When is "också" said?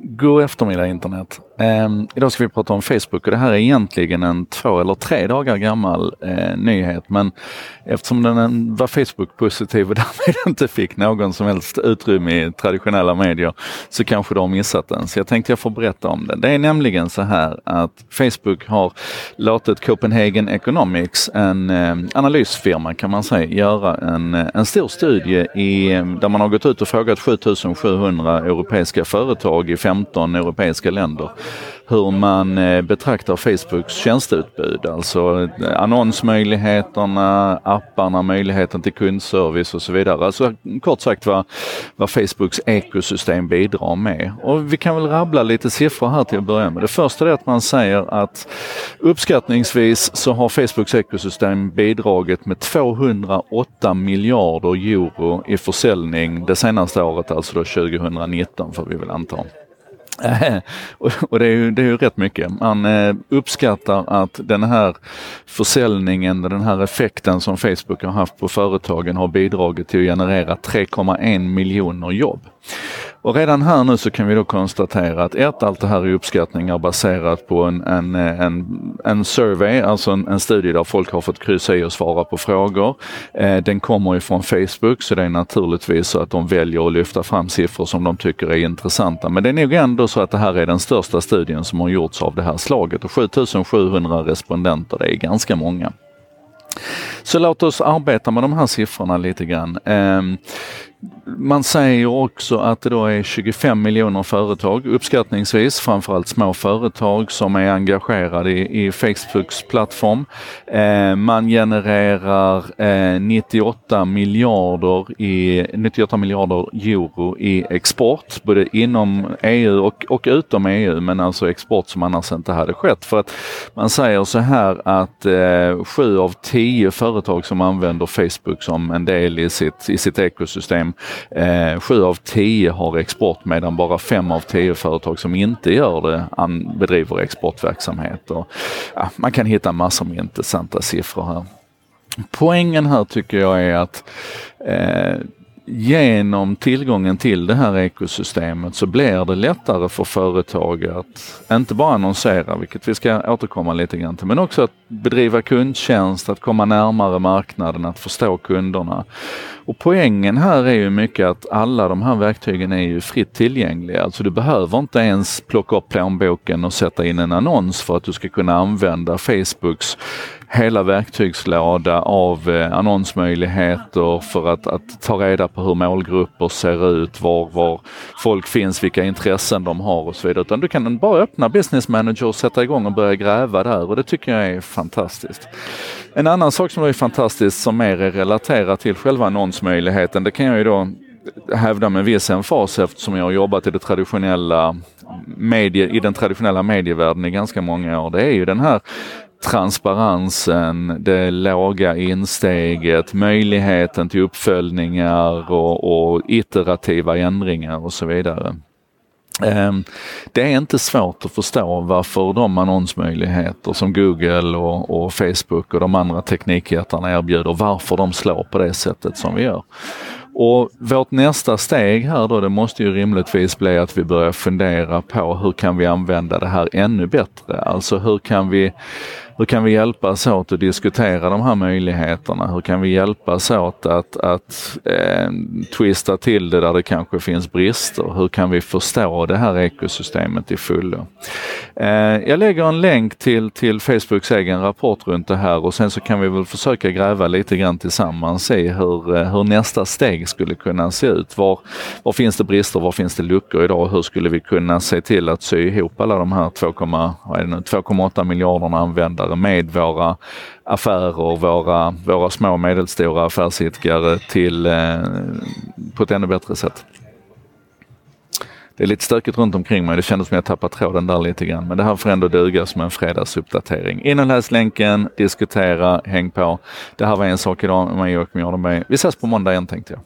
102.06-102.58, 154.38-154.62